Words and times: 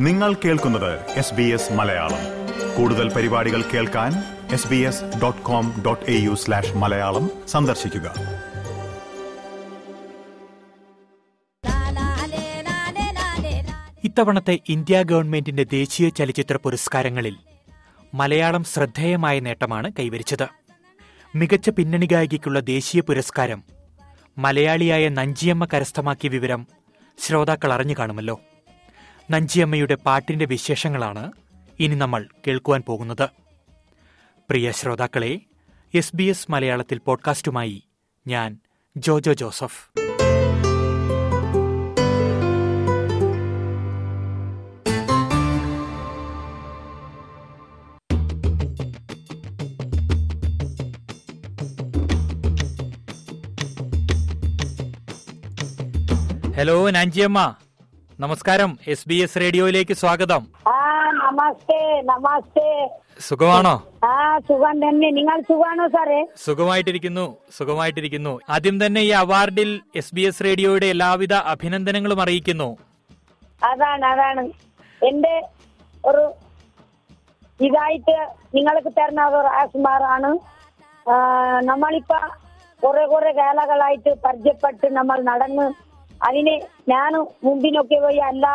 നിങ്ങൾ 0.00 0.34
കേൾക്കുന്നത് 0.34 1.10
S 1.10 1.34
B 1.34 1.42
S 1.42 1.72
Malayalam. 1.72 2.18
കൂടുതൽ 2.76 3.12
പരിപാടികൾ 3.12 3.62
കേൾക്കാൻ 3.62 4.12
S 4.52 4.68
B 4.68 4.76
S 4.76 5.02
dot 5.22 5.42
com 5.42 5.82
dot 5.86 6.10
A 6.10 6.18
U 6.18 6.34
slash 6.34 6.72
Malayalam 6.72 7.30
സന്ദർശിക്കുക. 7.48 8.14
ഇത്തവണത്തെ 14.04 14.58
ഇന്ത്യ 14.68 15.02
ഗവൺമെന്റിന്റെ 15.02 15.62
ദേശീയ 15.62 16.08
ചലച്ചിത്ര 16.08 16.56
പുരസ്കാരങ്ങളിൽ 16.56 17.36
മലയാളം 18.14 18.64
ശ്രദ്ധേയമായ 18.64 19.40
നേട്ടമാണ് 19.40 19.92
കൈവരിച്ചത്. 19.98 20.48
മികച്ച 21.36 21.70
പിന്നണി 21.70 22.06
ഗായികയ്ക്കുള്ള 22.06 22.60
ദേശീയ 22.60 23.00
പുരസ്കാരം 23.00 23.64
മലയാളിയായ 24.38 25.08
നഞ്ചിയമ്മ 25.08 25.64
കരസ്ഥമാക്കിയ 25.64 26.30
വിവരം 26.30 26.66
ശ്രോതാക്കൾ 27.18 27.72
അറിഞ്ഞു 27.72 27.94
കാണുമല്ലോ. 27.98 28.40
നഞ്ചിയമ്മയുടെ 29.30 29.94
പാട്ടിന്റെ 29.94 30.44
വിശേഷങ്ങളാണ് 30.44 31.32
ഇനി 31.80 31.94
നമ്മൾ 31.94 32.28
കേൾക്കുവാൻ 32.46 32.82
പോകുന്നത്. 32.86 33.28
പ്രിയ 34.50 34.72
ശ്രോതാക്കളെ 34.72 35.40
എസ് 35.94 36.16
ബി 36.16 36.22
എസ് 36.22 36.50
മലയാളത്തിൽ 36.50 36.98
പോഡ്കാസ്റ്റുമായി 36.98 37.82
ഞാൻ 38.26 38.58
ജോജോ 38.96 39.32
ജോസഫ്. 39.32 39.88
ഹലോ 56.56 56.90
നാഞ്ചിയമ്മ. 56.90 57.54
നമസ്കാരം 58.22 58.70
എസ് 58.92 59.06
ബി 59.10 59.16
എസ് 59.24 59.38
റേഡിയോയിലേക്ക് 59.42 59.94
സ്വാഗതം. 60.00 60.42
ആ 60.70 60.80
നമസ്തേ 61.20 61.78
നമസ്തേ. 62.10 62.66
സുഖമാണോ? 63.26 63.72
ആ 64.08 64.38
സുഖം 64.48 64.76
തന്നെ. 64.84 65.08
നിങ്ങൾ 65.18 65.36
സുഖാണോ 65.50 65.86
സാറേ? 65.94 66.18
സുഖമായിട്ടിരിക്കുന്നു 66.46 67.24
സുഖമായിട്ടിരിക്കുന്നു. 67.58 68.32
ആദ്യം 68.54 68.76
തന്നെ 68.84 69.00
ഈ 69.08 69.10
അവാർഡിൽ 69.22 69.70
എസ് 70.00 70.14
ബി 70.14 70.22
എസ് 70.30 70.44
റേഡിയോയുടെ 70.46 70.88
എല്ലാവിധ 70.94 71.34
അഭിനന്ദനങ്ങളും 71.54 72.20
അറിയിക്കുന്നു. 72.24 72.68
അതാണ് 73.70 74.06
അതാണ്. 74.12 74.44
എന്റെ 75.02 75.34
ഒരു 76.04 76.24
ഇതായിട്ട് 77.60 78.18
നിങ്ങൾക്ക് 78.56 78.92
തരുന്ന 78.98 79.28
ഒരു 79.30 79.40
രാജ്കുമാറാണ് 79.50 80.32
നമ്മളിപ്പോ 81.06 81.16
നമ്മളിപ്പ 81.70 82.12
കുറെ 82.82 83.06
കുറെ 83.12 83.30
കാലങ്ങളായിട്ട് 83.38 84.10
പരിചയപ്പെട്ട് 84.26 84.86
നമ്മൾ 84.98 85.18
നടന്ന് 85.30 85.66
അതിന് 86.20 86.54
ഞാൻ 86.92 87.12
മുമ്പിനൊക്കെ 87.46 87.98
പോയി 88.04 88.20
എല്ലാ 88.32 88.54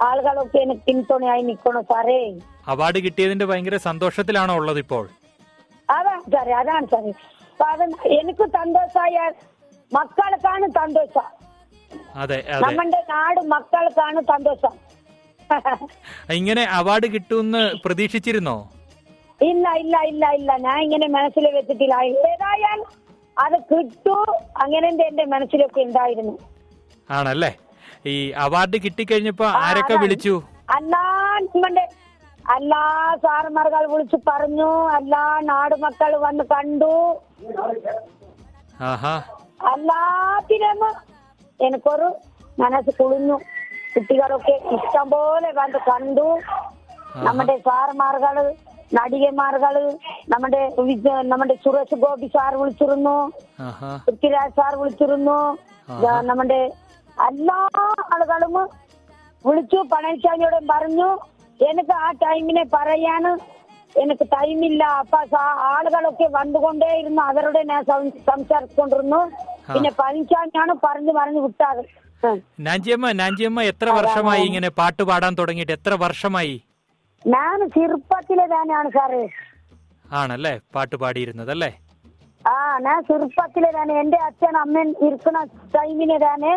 ആളുകളൊക്കെ 0.00 0.58
എനിക്ക് 0.64 0.84
പിന്തുണയായി 0.88 1.42
നിൽക്കണോ 1.48 1.80
സാറേ. 1.90 2.20
അവാർഡ് 2.72 2.98
കിട്ടിയതിന്റെ 3.04 3.46
ഭയങ്കര 3.50 3.76
സന്തോഷത്തിലാണോ 3.88 4.54
ഉള്ളത് 4.60 4.78
ഇപ്പോൾ? 4.84 5.04
അതാണ് 5.88 6.22
സാറേ 6.34 6.52
അതാണ് 6.62 6.86
സാറേ. 6.92 7.12
അപ്പൊ 7.50 7.66
അത് 7.74 7.84
എനിക്ക് 8.18 8.44
സന്തോഷമായ 8.58 9.16
മക്കൾക്കാണ് 9.92 10.66
സന്തോഷം. 10.80 11.26
അതെ 12.22 12.38
അതെ. 12.54 12.60
നമ്മുടെ 12.66 13.00
നാട് 13.14 13.40
മക്കൾക്കാണ് 13.54 14.20
സന്തോഷം. 14.32 14.74
ഇങ്ങനെ 16.38 16.64
അവാർഡ് 16.78 17.06
കിട്ടുമെന്ന് 17.14 17.62
പ്രതീക്ഷിച്ചിരുന്നോ? 17.84 18.56
ഇല്ല 19.40 19.66
ഇല്ല 19.82 19.96
ഇല്ല 20.10 20.24
ഇല്ല. 20.38 20.50
ഞാൻ 20.66 20.78
ഇങ്ങനെ 20.86 21.06
മനസ്സിൽ 21.16 21.44
വെച്ചിട്ടില്ല. 21.56 21.96
ഏതായാലും 22.30 22.86
അത് 23.44 23.56
കിട്ടൂ 23.70 24.14
അങ്ങനെ 24.62 24.86
എന്റെ 24.88 25.24
മനസ്സിലൊക്കെ 25.24 25.80
ഉണ്ടായിരുന്നു. 25.80 26.34
ആണല്ലേ? 27.10 27.50
ഈ 28.06 28.14
അവാർഡ് 28.44 28.76
കിട്ടിക്കഴിഞ്ഞപ്പോ 28.84 29.46
ആരൊക്കെ 29.66 29.94
വിളിച്ചു? 29.94 30.34
അല്ലാ 30.76 31.04
എല്ലാ 32.56 32.82
സാറുമാർകൾ 33.24 33.84
വിളിച്ചു 33.92 34.18
പറഞ്ഞു 34.28 34.68
എല്ലാ 34.98 35.22
നാട് 35.42 35.74
മക്കൾ 35.82 36.12
വന്ന് 36.16 36.44
കണ്ടു. 36.52 36.92
എല്ലാത്തിനും 39.74 40.80
എനിക്കൊരു 41.60 42.08
മനസ്സ് 42.58 42.92
കുളിഞ്ഞു 42.98 43.36
കുട്ടികളൊക്കെ 43.94 44.54
ഇഷ്ടം 44.76 45.10
പോലെ 45.10 45.52
വന്ന് 45.52 45.78
കണ്ടു. 45.90 46.26
നമ്മുടെ 47.26 47.56
സാറുമാർകൾ 47.68 48.36
നടികമാർകൾ 48.96 49.74
നമ്മുടെ 50.32 50.62
നമ്മുടെ 51.32 51.54
സുരേഷ് 51.64 51.96
ഗോപി 52.04 52.28
സാർ 52.36 52.52
വിളിച്ചിരുന്നു. 52.60 53.16
പൃഥ്വിരാജ് 54.06 54.56
സാർ 54.58 54.72
വിളിച്ചിരുന്നു. 54.80 55.38
നമ്മുടെ 56.30 56.60
എല്ലാ 57.28 57.58
ആളുകളും 58.14 58.54
വിളിച്ചു 59.44 59.78
പളനിസ്വാമിയോടും 59.92 60.64
പറഞ്ഞു 60.74 61.08
എനിക്ക് 61.60 61.94
ആ 62.06 62.10
ടൈമിനെ 62.24 62.64
പറയാന് 62.74 63.32
എനിക്ക് 64.02 64.24
ടൈമില്ല. 64.34 64.82
അപ്പൊ 65.02 65.18
ആളുകളൊക്കെ 65.72 66.26
വന്നുകൊണ്ടേയിരുന്നു 66.38 67.22
അവരുടെ 67.30 67.62
ഞാൻ 67.70 67.82
സംസാരിച്ചുകൊണ്ടിരുന്നു. 68.30 69.20
പിന്നെ 69.72 69.90
പളനിസ്വാമിയാണ് 70.00 70.74
പറഞ്ഞു 70.86 71.12
പറഞ്ഞു 71.18 71.40
വിട്ടാത്. 71.46 71.82
നാഞ്ചിയമ്മ 72.66 73.12
നാഞ്ചിയമ്മ 73.20 73.60
എത്ര 73.72 73.88
വർഷമായി 73.98 74.42
ഇങ്ങനെ 74.48 74.70
പാട്ട് 74.80 75.02
പാടാൻ 75.10 75.32
തുടങ്ങിയിട്ട്? 75.40 75.74
എത്ര 75.78 75.94
വർഷമായി? 76.04 76.56
ഞാൻ 77.24 77.58
ചെറുപ്പത്തിലെ 77.74 78.44
തന്നെയാണ് 78.52 78.90
സാറേ. 78.96 79.22
ആണല്ലേ? 80.04 80.52
പാട്ട് 80.74 80.96
പാടിയിരുന്നത് 81.02 81.50
അല്ലേ 81.54 81.70
ആ 82.44 82.54
ഞാൻ 82.84 82.98
ചെറുപ്പത്തിലെ 83.08 83.70
തന്നെ 83.72 83.94
എന്റെ 84.02 84.18
അച്ഛൻ 84.28 84.54
അമ്മൻ 84.60 84.88
ഇരിക്കുന്ന 85.06 85.40
ടൈമിനെ 85.74 86.16
തന്നെ 86.22 86.52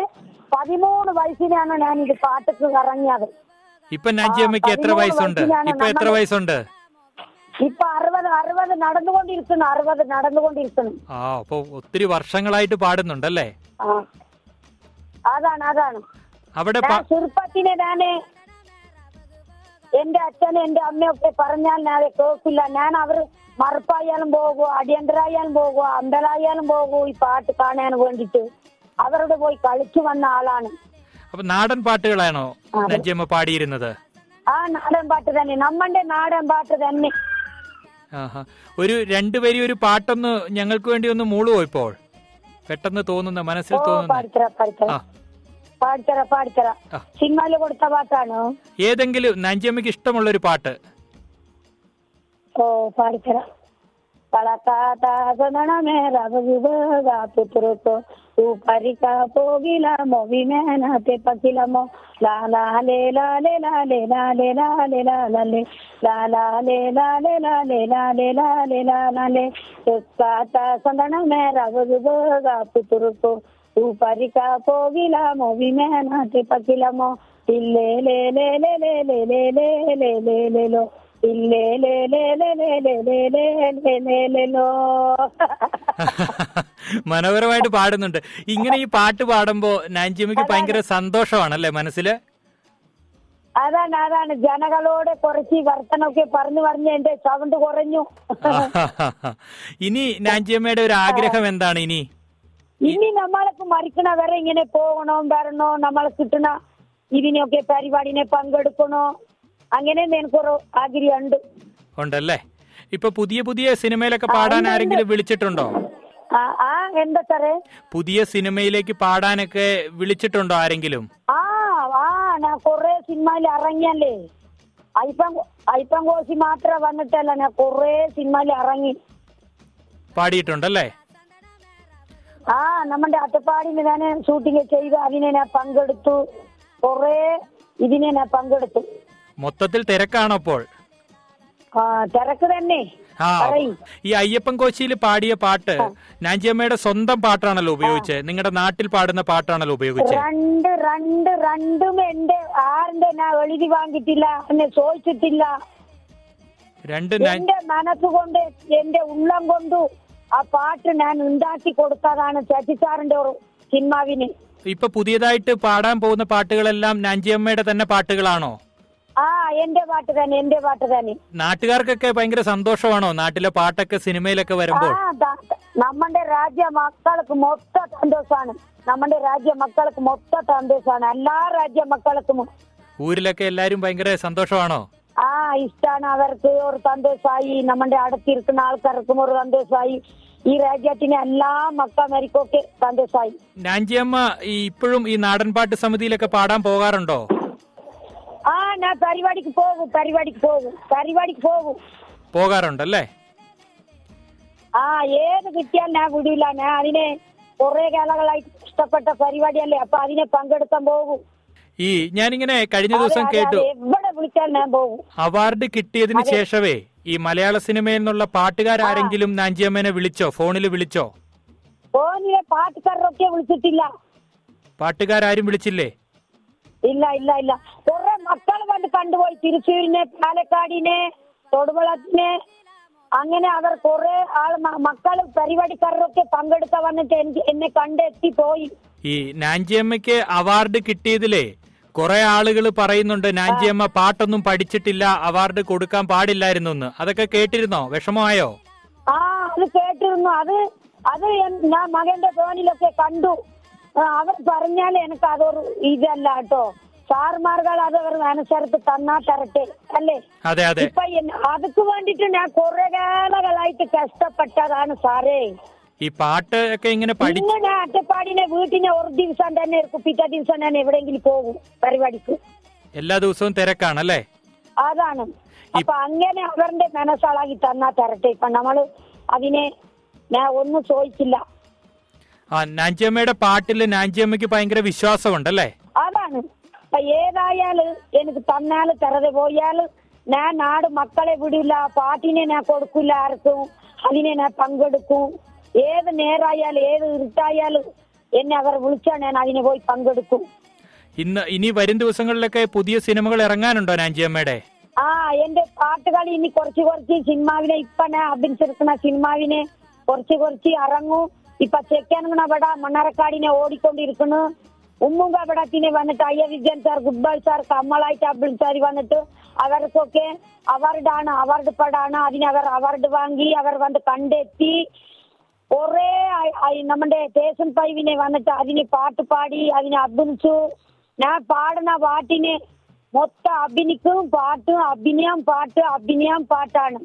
പതിമൂന്ന് 0.52 1.12
വയസ്സിനാണ് 1.18 1.74
ഞാൻ 1.84 1.96
ഇത് 2.04 2.14
പാട്ടക്ക് 2.24 2.66
ഇറങ്ങിയത് 2.80 3.26
ഇപ്പൊ 3.92 4.10
നാഞ്ചിയമ്മയ്ക്ക് 4.18 4.70
എത്ര 4.76 4.92
വയസ്സുണ്ട്? 5.00 5.40
ഇപ്പൊ 5.72 5.86
എത്ര 5.92 6.08
വയസ്സുണ്ട്? 6.14 6.56
ഇപ്പൊ 7.66 7.84
അറുപത് 7.96 8.28
അറുപത് 8.38 8.74
നടന്നുകൊണ്ടിരിക്കുന്നു 8.84 9.64
അറുപത് 9.72 10.02
നടന്നുകൊണ്ടിരിക്കുന്നു. 10.12 10.92
ആ 11.10 11.18
അപ്പൊ 11.40 11.56
ഒത്തിരി 11.78 12.06
വർഷങ്ങളായിട്ട് 12.14 12.76
പാടുന്നുണ്ടല്ലേ? 12.84 13.46
അതാണ് 15.34 15.64
അതാണ്. 15.72 16.00
അവിടെ 16.56 16.80
ചെറുപ്പത്തിനെ 17.10 17.74
തന്നെ 17.84 18.10
എന്റെ 20.00 20.20
അച്ഛനും 20.26 20.60
എന്റെ 20.66 20.82
അമ്മയൊക്കെ 20.90 21.30
പറഞ്ഞാൽ 21.40 21.80
ഞാൻ 21.88 22.02
കേൾക്കില്ല. 22.18 22.60
ഞാൻ 22.78 22.92
അവർ 23.02 23.18
മറുപ്പായാലും 23.62 24.30
പോകുക 24.36 24.68
അടിയന്തരായാലും 24.78 25.52
പോകുക 25.60 25.84
അമ്പലായാലും 25.98 26.66
പോകൂ 26.72 27.00
ഈ 27.10 27.12
പാട്ട് 27.24 27.52
കാണാൻ 27.60 27.92
വേണ്ടിട്ട് 28.02 28.42
അവരോട് 28.98 29.36
പോയി 29.42 29.56
കളിച്ചു 29.66 30.00
വന്ന 30.08 30.24
ആളാണ്. 30.38 30.70
അപ്പൊ 31.32 31.44
നാടൻ 31.52 31.78
പാട്ടുകളാണോ 31.86 32.46
നഞ്ചിയമ്മ 32.90 33.24
പാടിയിരുന്നത്? 33.34 33.90
ആ 34.46 34.56
നാടൻ 34.76 35.04
പാട്ട് 35.12 35.30
തന്നെ. 35.38 35.54
നമ്മന്റെ 35.66 36.02
നാടൻ 36.14 36.44
പാട്ട് 36.52 36.74
തന്നെ. 36.84 37.10
ഒരു 38.82 38.94
രണ്ടുപേരും 39.14 39.64
ഒരു 39.66 39.74
പാട്ടൊന്ന് 39.84 40.32
ഞങ്ങൾക്ക് 40.58 40.88
വേണ്ടി 40.92 41.06
ഒന്ന് 41.14 41.24
മൂളുവോ 41.32 41.60
ഇപ്പോൾ? 41.68 41.90
പെട്ടെന്ന് 42.68 43.02
തോന്നുന്ന 43.10 43.40
മനസ്സിൽ 43.50 43.76
തോന്നുന്ന. 43.88 44.98
പാടിത്തറ 45.84 46.20
പാടിത്തറ 46.34 46.68
സിനിമയിൽ 47.20 47.56
കൊടുത്ത 47.64 47.84
പാട്ടാണോ 47.94 48.42
ഏതെങ്കിലും 48.90 49.34
നഞ്ചിയമ്മക്ക് 49.46 49.92
ഇഷ്ടമുള്ള 49.94 50.28
ഒരു 50.34 50.42
പാട്ട് 50.48 50.74
ഓ 52.54 52.66
പാടിത്തറ 52.98 53.38
പുത്രക്കോ 57.34 57.96
ऊपरिका 58.38 59.10
पोगिला 59.34 59.90
मोवी 60.04 60.40
मैना 60.44 60.98
ते 61.06 61.16
पकिला 61.26 61.64
मो 61.66 61.82
ला 62.22 62.34
ला 62.54 62.62
ले 62.80 62.96
ला 63.12 63.26
ले 63.38 63.52
ला 63.58 63.82
ले 63.90 63.98
ला 64.06 64.22
ले 64.34 64.48
ला 64.52 64.66
ले 64.86 65.02
ला 65.02 65.18
ला 65.28 65.42
ले 65.44 65.60
ला 66.02 66.16
ला 66.26 66.42
ले 66.60 66.78
ला 66.90 67.06
ले 67.20 67.38
ला 67.38 67.54
ले 67.70 67.84
ला 67.86 68.02
ले 68.12 68.32
ला 68.32 68.48
ले 68.64 68.82
ला 68.90 68.98
ला 69.16 69.26
ले 69.28 69.44
उसका 69.94 70.32
ता 70.54 70.64
संदन 70.78 71.14
मेरा 71.28 71.68
गुगोगा 71.76 72.56
पुत्र 72.74 73.10
को 73.22 73.32
പോകിലമോ 73.76 75.48
വിമേനാട്ടി 75.54 76.42
പകിലമോ 76.50 77.08
ഇല്ലേ 77.48 77.88
ലേ 78.06 78.18
ലേ 78.30 78.46
ലേ 78.58 78.68
ലേ 78.76 78.92
ലേ 79.12 79.22
ലേ 79.30 79.40
ലേ 79.56 79.68
ലേ 79.94 80.12
ലേ 80.26 80.36
ലേ 80.48 80.64
ലോ 80.74 80.84
ഇല്ലേ 81.22 81.64
ലേ 81.82 81.94
ലേ 82.12 82.22
ലേ 82.34 82.44
ലേ 82.60 82.70
ലേ 82.80 82.96
ലേ 83.06 83.18
ലേ 83.34 83.44
ലേ 83.76 83.94
ലേ 84.06 84.20
ലേ 84.34 84.44
ലോ 84.46 84.66
മനോഹരമായിട്ട് 87.06 87.70
പാടുന്നുണ്ട് 87.70 88.20
ഇങ്ങനെ 88.48 88.76
ഈ 88.76 88.86
പാട്ട് 88.92 89.24
പാടുമ്പോ 89.24 89.72
നാഞ്ചിയമ്മയ്ക്ക് 89.90 90.46
ഭയങ്കര 90.50 90.80
സന്തോഷമാണല്ലേ 90.90 91.70
മനസ്സിൽ 91.70 92.08
അതാണ് 93.54 93.96
അതാണ് 93.96 94.32
ജനങ്ങളോട് 94.44 95.10
കുറച്ച് 95.24 95.58
വർത്തനൊക്കെ 95.66 96.24
പറഞ്ഞു 96.34 96.62
പറഞ്ഞ് 96.62 96.90
എന്റെ 96.90 97.12
സൗണ്ട് 97.26 97.56
കുറഞ്ഞു 97.56 98.02
ഇനി 99.80 100.04
നാൻജിയമ്മയുടെ 100.20 100.82
ഒരു 100.82 100.96
ആഗ്രഹം 101.04 101.44
എന്താണ് 101.46 101.80
ഇനി 101.80 102.00
ഇനി 102.80 103.08
നമ്മൾക്ക് 103.20 103.64
മരിക്കണ 103.74 104.08
വരെ 104.20 104.36
ഇങ്ങനെ 104.42 104.64
പോകണോ 104.76 105.16
വരണോ 105.32 105.68
നമ്മളെ 105.76 106.10
കിട്ടണ 106.18 106.46
ഇതിനൊക്കെ 107.12 107.60
പരിപാടിനെ 107.70 108.24
പങ്കെടുക്കണോ? 108.34 109.04
അങ്ങനെ 109.72 110.02
എനിക്കൊരു 110.18 110.52
ആഗ്രഹമുണ്ട്. 110.82 111.36
ഉണ്ടല്ലേ? 111.98 112.38
ഇപ്പൊ 112.92 113.08
പുതിയ 113.18 113.40
പുതിയ 113.48 113.74
സിനിമയിലൊക്കെ 113.82 114.28
പാടാൻ 114.36 114.64
ആരെങ്കിലും 114.72 115.08
വിളിച്ചിട്ടുണ്ടോ? 115.12 115.66
ആ 116.68 116.72
എന്താ 117.02 117.22
സാറേ? 117.30 117.52
പുതിയ 117.92 118.24
സിനിമയിലേക്ക് 118.24 118.94
പാടാനൊക്കെ 119.02 119.66
വിളിച്ചിട്ടുണ്ടോ 120.00 120.54
ആരെങ്കിലും? 120.54 121.04
ആ 121.38 121.40
ആ 122.02 122.06
ഞാൻ 122.44 122.56
കൊറേ 122.68 122.94
സിനിമയിൽ 123.08 123.44
ഇറങ്ങിയല്ലേ. 123.56 124.14
അയ്പം 124.94 125.32
അയ്പം 125.74 126.02
കോശി 126.08 126.34
മാത്രം 126.46 126.82
വന്നിട്ടല്ല 126.86 127.30
ഞാൻ 127.42 127.52
കൊറേ 127.62 127.94
സിനിമയിൽ 128.16 128.52
ഇറങ്ങി. 128.62 128.92
പാടിയിട്ടുണ്ടല്ലേ? 130.16 130.86
ആ 132.44 132.58
നമ്മുടെ 132.84 133.18
അട്ടപ്പാടിയിൽ 133.24 133.78
ഞാൻ 133.88 134.02
ഷൂട്ടിംഗ് 134.26 134.62
ചെയ്തു 134.72 134.96
അതിനെ 135.06 135.28
ഞാൻ 135.30 135.48
പങ്കെടുത്തു. 135.54 136.16
കൊറേ 136.82 137.16
ഇതിനെ 137.78 138.10
ഞാൻ 138.10 138.28
പങ്കെടുത്തു. 138.28 138.80
മൊത്തത്തിൽ 139.38 139.82
തിരക്കാണോ 139.90 140.34
അപ്പോൾ? 140.40 140.60
ആ 141.72 141.82
തിരക്ക് 142.14 142.46
തന്നെ. 142.52 142.80
ആ 143.20 143.30
ഈ 144.04 144.10
അയ്യപ്പൻ 144.20 144.54
കോശിയിൽ 144.56 144.92
പാടിയ 145.04 145.32
പാട്ട് 145.42 145.74
നാഞ്ചിയമ്മയുടെ 146.22 146.76
സ്വന്തം 146.84 147.18
പാട്ടാണല്ലോ 147.22 147.72
ഉപയോഗിച്ചത് 147.72 148.26
നിങ്ങളുടെ 148.28 148.52
നാട്ടിൽ 148.60 148.86
പാടുന്ന 148.94 149.22
പാട്ടാണല്ലോ 149.30 149.74
ഉപയോഗിച്ചത് 149.78 150.16
രണ്ട് 150.20 150.68
രണ്ട് 150.86 151.30
രണ്ടും 151.46 151.98
എന്റെ 152.10 152.38
ആറിന്റെ 152.66 153.10
ഞാൻ 153.20 153.34
എഴുതി 153.44 153.68
വാങ്ങിട്ടില്ല 153.74 154.26
എന്നെ 154.50 154.66
ചോദിച്ചിട്ടില്ല. 154.78 155.44
രണ്ട് 156.84 157.14
എന്റെ 157.34 157.56
മനസ്സുകൊണ്ട് 157.66 158.42
എന്റെ 158.80 159.00
ഉള്ളം 159.12 159.42
കൊണ്ടു 159.52 159.82
ആ 160.32 160.40
പാട്ട് 160.54 160.88
ഞാൻ 160.88 161.16
ഉണ്ടാക്കി 161.28 161.70
കൊടുത്തതാണ് 161.70 162.40
ശശിസാറിന്റെ 162.40 163.16
ഒരു 163.16 163.32
സിനിമാവിന്. 163.72 164.28
ഇപ്പൊ 164.66 164.86
പുതിയതായിട്ട് 164.88 165.52
പാടാൻ 165.64 165.96
പോകുന്ന 166.00 166.24
പാട്ടുകളെല്ലാം 166.24 167.02
നാഞ്ചിയമ്മയുടെ 167.02 167.64
തന്നെ 167.70 167.84
പാട്ടുകളാണോ? 167.84 168.52
ആ 169.16 169.26
എന്റെ 169.62 169.82
പാട്ട് 169.90 170.12
തന്നെ 170.18 170.36
എന്റെ 170.42 170.58
പാട്ട് 170.60 170.86
തന്നെ. 170.92 171.12
നാട്ടുകാർക്കൊക്കെ 171.34 172.08
ഭയങ്കര 172.10 172.40
സന്തോഷമാണോ 172.40 173.12
നാട്ടിലെ 173.20 173.50
പാട്ടൊക്കെ 173.58 173.98
സിനിമയിലൊക്കെ 174.06 174.54
വരുമ്പോൾ? 174.54 174.92
നമ്മുടെ 175.82 176.22
രാജ്യ 176.34 176.64
മക്കൾക്ക് 176.78 177.34
മൊത്ത 177.44 177.78
സന്തോഷമാണ്. 178.00 178.52
നമ്മുടെ 178.88 179.18
രാജ്യ 179.28 179.52
മക്കൾക്ക് 179.62 180.00
മൊത്ത 180.00 180.40
സന്തോഷമാണ്. 180.52 181.06
എല്ലാ 181.14 181.38
രാജ്യ 181.58 181.84
മക്കൾക്കും. 181.92 182.40
ഊരിലൊക്കെ 183.06 183.44
എല്ലാരും 183.44 183.80
ഭയങ്കര 183.80 184.14
സന്തോഷമാണോ? 184.26 184.80
ഇഷ്ടാണ് 185.56 186.06
അവർക്ക് 186.06 186.48
ഒരു 186.48 186.78
സന്തോഷമായി. 186.88 187.62
നമ്മുടെ 187.62 187.96
അടുത്തിരിക്കുന്ന 187.96 188.60
ആൾക്കാർക്കും 188.60 189.20
ഒരു 189.24 189.32
സന്തോഷമായി. 189.32 190.02
ഈ 190.46 190.58
രാജ്യത്തിന് 190.58 191.14
എല്ലാ 191.14 191.70
മക്കൾമാർക്കൊക്കെ 191.74 192.60
സന്തോഷമായി. 192.82 193.32
നാഞ്ചിയമ്മ 193.58 194.36
ഇപ്പോഴും 194.42 195.08
ഈ 195.08 195.16
നാടൻപാട്ട് 195.16 195.76
സമിതിയിലൊക്കെ 195.76 196.26
പാടാൻ 196.26 196.62
പോകാറുണ്ടോ? 196.62 197.28
ആ 198.46 198.74
ഞാൻ 198.74 198.98
പരിപാടിക്ക് 198.98 199.48
പോകും 199.48 199.90
പരിപാടിക്ക് 199.90 200.38
പോകും 200.38 200.72
പരിപാടിക്ക് 200.94 201.40
പോകും. 201.40 201.76
പോകാറുണ്ടല്ലേ? 202.34 203.04
ആ 204.76 205.02
ഏത് 205.02 205.48
കിട്ടിയാൽ 205.56 205.90
ഞാൻ 205.90 206.12
വിടില്ല 206.12 206.44
ഞാൻ 206.52 206.72
അതിനെ 206.78 207.06
കുറെ 207.60 207.88
കാലങ്ങളായി 207.88 208.42
ഇഷ്ടപ്പെട്ട 208.66 209.08
പരിപാടിയല്ലേ 209.08 209.78
അപ്പൊ 209.78 209.98
അതിനെ 209.98 210.24
പങ്കെടുക്കാൻ 210.24 210.84
പോകും. 210.84 211.33
ഈ 211.78 211.90
ഞാനിങ്ങനെ 212.16 212.56
കഴിഞ്ഞ 212.72 212.94
ദിവസം 212.98 213.24
കേട്ടു. 213.34 213.60
അവാർഡ് 215.24 215.66
കിട്ടിയതിന് 215.76 216.22
ശേഷമേ 216.32 216.74
ഈ 217.06 217.16
മലയാള 217.16 217.58
സിനിമയിൽ 217.58 217.98
നിന്നുള്ള 217.98 218.24
പാട്ടുകാരെങ്കിലും 218.36 219.30
നാഞ്ചിയമ്മനെ 219.38 219.90
വിളിച്ചോ? 219.90 220.30
ഫോണിൽ 220.36 220.66
വിളിച്ചോ? 220.74 221.04
ഫോണിലെ 221.94 222.40
പാട്ടുകാരൊക്കെ 222.54 223.26
വിളിച്ചിട്ടില്ല. 223.34 223.82
പാട്ടുകാരും 224.80 225.46
വിളിച്ചില്ലേ? 225.48 225.88
ഇല്ല 226.82 227.04
ഇല്ല 227.18 227.30
ഇല്ല. 227.42 227.52
കുറെ 227.88 228.14
മക്കൾ 228.28 228.60
വന്ന് 228.70 228.88
കണ്ടുപോയി. 228.96 229.34
തൃശ്ശൂരിനെ 229.44 230.02
പാലക്കാടിനെ 230.22 230.98
തൊടുപുളത്തിനെ 231.52 232.30
അങ്ങനെ 233.12 233.48
അവർ 233.48 233.72
കുറെ 233.86 234.14
ആൾ 234.42 234.52
മക്കൾ 234.86 235.16
പരിപാടിക്കാരൊക്കെ 235.38 236.22
പങ്കെടുക്കാൻ 236.34 236.82
വന്നിട്ട് 236.84 237.14
എനിക്ക് 237.14 237.42
എന്നെ 237.52 237.68
കണ്ടെത്തി 237.78 238.30
പോയി. 238.40 238.66
ഈ 239.04 239.14
നാഞ്ചിയമ്മയ്ക്ക് 239.42 240.16
അവാർഡ് 240.38 240.78
കിട്ടിയതിലേ 240.88 241.44
കുറെ 241.94 242.20
ആളുകൾ 242.34 242.64
പറയുന്നുണ്ട് 242.78 243.28
നാഞ്ചിയമ്മ 243.38 243.84
പാട്ടൊന്നും 243.98 244.40
പഠിച്ചിട്ടില്ല 244.46 245.04
അവാർഡ് 245.28 245.62
കൊടുക്കാൻ 245.62 246.04
പാടില്ലായിരുന്നു 246.12 246.70
എന്ന് 246.70 246.88
അതൊക്കെ 247.02 247.26
കേട്ടിരുന്നോ? 247.34 247.82
വിഷമമായോ? 247.92 248.48
ആ 249.06 249.16
അത് 249.52 249.64
കേട്ടിരുന്നു. 249.76 250.30
അത് 250.42 250.56
അത് 251.04 251.26
ഞാൻ 251.72 251.86
മകന്റെ 251.96 252.30
ഫോണിലൊക്കെ 252.38 252.90
കണ്ടു. 253.02 253.32
അവർ 254.20 254.36
പറഞ്ഞാൽ 254.48 254.94
എനിക്ക് 255.04 255.26
അതൊരു 255.32 255.62
ഇതല്ല 255.90 256.28
കേട്ടോ. 256.38 256.62
സാർമാർകൾ 257.08 257.78
അത് 257.86 257.96
അവർ 258.02 258.14
മനസ്സെടുത്ത് 258.22 258.78
തന്നാ 258.88 259.16
തരട്ടെ 259.28 259.64
അല്ലേ? 259.98 260.16
അതെ 260.50 260.64
അതെ. 260.70 260.84
ഇപ്പൊ 260.88 261.04
അതുക്ക് 261.52 261.82
വേണ്ടിട്ട് 261.90 262.26
ഞാൻ 262.36 262.46
കുറെ 262.58 262.86
കാലങ്ങളായിട്ട് 262.96 263.84
കഷ്ടപ്പെട്ടതാണ് 263.96 264.94
സാറേ. 265.04 265.40
ഈ 266.00 266.08
പാട്ട് 266.20 266.58
ഒക്കെ 266.74 266.88
ഇങ്ങനെ 266.96 267.12
അട്ടപ്പാടിനെ 267.82 268.44
വീട്ടിനെ 268.54 268.90
ഒരു 268.98 269.10
ദിവസം 269.20 269.50
തന്നെ 269.58 269.78
പിറ്റേ 270.04 270.26
ദിവസം 270.34 270.58
തന്നെ 270.64 270.78
എവിടെയെങ്കിലും 270.84 271.22
പോകും 271.28 271.56
പരിപാടിക്ക്. 271.82 272.34
എല്ലാ 272.94 273.16
ദിവസവും 273.24 273.52
തിരക്കാണല്ലേ 273.58 274.20
അതാണ്. 274.76 275.24
അപ്പൊ 275.78 275.92
അങ്ങനെ 276.06 276.42
അവരുടെ 276.50 276.86
മനസ്സാളാക്കി 276.98 277.56
തന്നാ 277.66 277.88
തരട്ടെ. 278.00 278.28
ഇപ്പൊ 278.36 278.48
നമ്മൾ 278.56 278.76
അതിനെ 279.36 279.64
ഞാൻ 280.30 280.46
ഒന്നും 280.60 280.82
ചോദിച്ചില്ല. 280.90 281.36
ആ 282.50 282.58
നാഞ്ചിയമ്മയുടെ 282.78 283.34
പാട്ടിൽ 283.44 283.80
നാഞ്ചിയമ്മയ്ക്ക് 283.96 284.48
ഭയങ്കര 284.54 284.80
വിശ്വാസമുണ്ടല്ലേ? 284.90 285.68
അതാണ്. 286.04 286.40
ഇപ്പൊ 286.84 286.98
ഏതായാലും 287.22 287.88
എനിക്ക് 288.20 288.42
തന്നാൽ 288.52 288.88
തരതെ 289.02 289.30
പോയാൽ 289.38 289.78
ഞാൻ 290.26 290.50
നാട് 290.64 290.88
മക്കളെ 290.98 291.34
വിടില്ല 291.42 291.74
പാട്ടിനെ 291.96 292.44
ഞാൻ 292.52 292.62
കൊടുക്കില്ല 292.68 293.12
ആർക്കും 293.24 293.58
അതിനെ 294.08 294.32
ഞാൻ 294.42 294.52
പങ്കെടുക്കും. 294.60 295.26
ഏത് 295.74 296.10
നേരായാലും 296.20 296.82
ഏത് 296.92 297.06
ഇരുട്ടായാലും 297.14 297.84
എന്നെ 298.32 298.54
അവർ 298.60 298.74
വിളിച്ചാൽ 298.84 299.18
ഞാൻ 299.24 299.34
അതിനെ 299.42 299.62
പോയി 299.66 299.80
പങ്കെടുക്കും. 299.90 300.42
ഇന്ന് 301.18 301.42
ഇനി 301.56 301.68
വരും 301.78 301.98
ദിവസങ്ങളിലൊക്കെ 302.02 302.62
പുതിയ 302.76 302.96
സിനിമകൾ 303.06 303.40
ഇറങ്ങാനുണ്ടോ 303.46 303.94
നാഞ്ചിയമ്മയുടെ 304.00 304.56
ആ 304.96 305.06
എന്റെ 305.44 305.62
പാട്ടുകൾ 305.78 306.26
ഇനി 306.36 306.48
കുറച്ച് 306.56 306.82
കുറച്ച് 306.88 307.16
സിനിമാവിനെ 307.28 307.76
ഇപ്പൊ 307.84 308.04
ഞാൻ 308.14 308.24
അഭിനയിച്ചിരിക്കുന്ന 308.34 308.92
സിനിമാവിനെ 309.04 309.60
കുറച്ച് 310.08 310.34
കുറച്ച് 310.42 310.70
ഇറങ്ങും. 310.84 311.24
ഇപ്പൊ 311.64 311.78
ചെക്കനങ്ങണ 311.90 312.40
അവിടെ 312.46 312.70
മണ്ണാറക്കാടിനെ 312.84 313.50
ഓടിക്കൊണ്ടിരിക്കുന്നു. 313.60 314.42
ഉമ്മുങ്ക 315.00 315.38
പടത്തിനെ 315.48 315.90
വന്നിട്ട് 315.98 316.24
അയ്യ 316.28 316.44
വിജയൻ 316.52 316.78
സാർ 316.84 316.98
ഗുഡ്ബായ് 317.06 317.40
സാർ 317.46 317.60
കമ്മളായിട്ട് 317.72 318.26
അബ്ദുൾ 318.32 318.52
സാർ 318.62 318.76
വന്നിട്ട് 318.88 319.18
അവർക്കൊക്കെ 319.56 320.26
അവാർഡാണ് 320.74 321.30
അവാർഡ് 321.42 321.72
പടാണ്. 321.80 322.18
അതിന് 322.26 322.46
അവർ 322.52 322.66
അവാർഡ് 322.76 323.08
വാങ്ങി 323.16 323.48
അവർ 323.60 323.74
വന്ന് 323.84 324.00
കണ്ടെത്തി. 324.10 324.74
കുറെ 325.74 326.08
നമ്മുടെ 326.90 327.18
സ്റ്റേഷൻ 327.30 327.68
പൈവിനെ 327.78 328.14
വന്നിട്ട് 328.22 328.50
അതിന് 328.60 328.82
പാട്ട് 328.94 329.22
പാടി 329.30 329.60
അതിനെ 329.78 329.96
അഭിനയിച്ചു. 330.06 330.54
ഞാൻ 331.18 331.36
പാടുന്ന 331.52 331.92
പാട്ടിനെ 332.04 332.54
മൊത്തം 333.14 333.54
അഭിനയിക്കും 333.64 334.18
പാട്ടും 334.36 334.78
അഭിനയം 334.92 335.40
പാട്ട് 335.48 335.82
അഭിനയം 335.96 336.42
പാട്ടാണ്. 336.52 337.00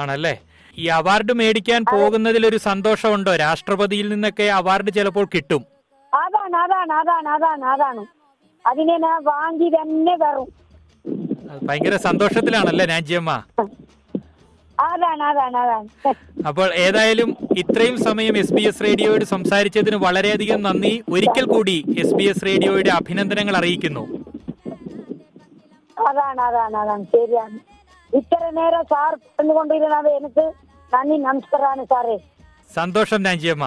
ആണല്ലേ? 0.00 0.34
ഈ 0.82 0.84
അവാർഡ് 0.98 1.32
മേടിക്കാൻ 1.40 1.80
പോകുന്നതിൽ 1.92 2.42
ഒരു 2.50 2.58
സന്തോഷമുണ്ടോ? 2.68 3.32
രാഷ്ട്രപതിയിൽ 3.44 4.06
നിന്നൊക്കെ 4.12 4.46
അവാർഡ് 4.60 4.92
ചിലപ്പോൾ 4.98 5.26
കിട്ടും. 5.34 5.62
അതാണ് 6.12 6.56
അതാണ് 6.64 6.92
അതാണ് 7.00 7.28
അതാണ് 7.36 7.64
അതാണ്. 7.74 8.04
അതിനെ 8.64 8.96
ഞാൻ 9.06 9.18
വാങ്ങി 9.32 9.68
തന്നെ 9.78 10.14
വരും 10.24 10.50
ഭയങ്കര 11.68 11.96
സന്തോഷത്തിലാണല്ലേ 12.08 12.84
രാജ്യമ്മ 12.94 13.32
അപ്പോൾ 16.46 16.74
ഏതായാലും 16.74 17.36
ഇത്രയും 17.56 17.96
സമയം 18.04 18.36
എസ് 18.36 18.54
ബി 18.54 18.62
എസ് 18.62 18.84
റേഡിയോയോട് 18.84 19.24
സംസാരിച്ചതിന് 19.24 19.96
വളരെയധികം 19.96 20.62
നന്ദി. 20.62 21.02
ഒരിക്കൽ 21.08 21.44
കൂടി 21.44 21.84
എസ് 21.98 22.14
ബി 22.14 22.24
എസ് 22.24 22.44
റേഡിയോയുടെ 22.46 22.90
അഭിനന്ദനങ്ങൾ 22.90 23.56
അറിയിക്കുന്നു. 23.56 24.04
അതാണ് 25.96 26.40
അതാണ് 26.40 26.76
അതാണ്. 26.76 27.04
ശരിയാണ്. 27.04 27.58
ഇത്ര 28.16 28.50
നേരം 28.50 28.82
സാർ 28.82 29.14
പറഞ്ഞുകൊണ്ടിരുന്നത് 29.14 30.08
എനിക്ക് 30.08 30.52
നന്ദി 30.94 31.16
നമസ്കാരമാണ് 31.16 31.84
സാറേ. 31.84 32.16
സന്തോഷം 32.74 33.22
Nanjiyamma 33.22 33.66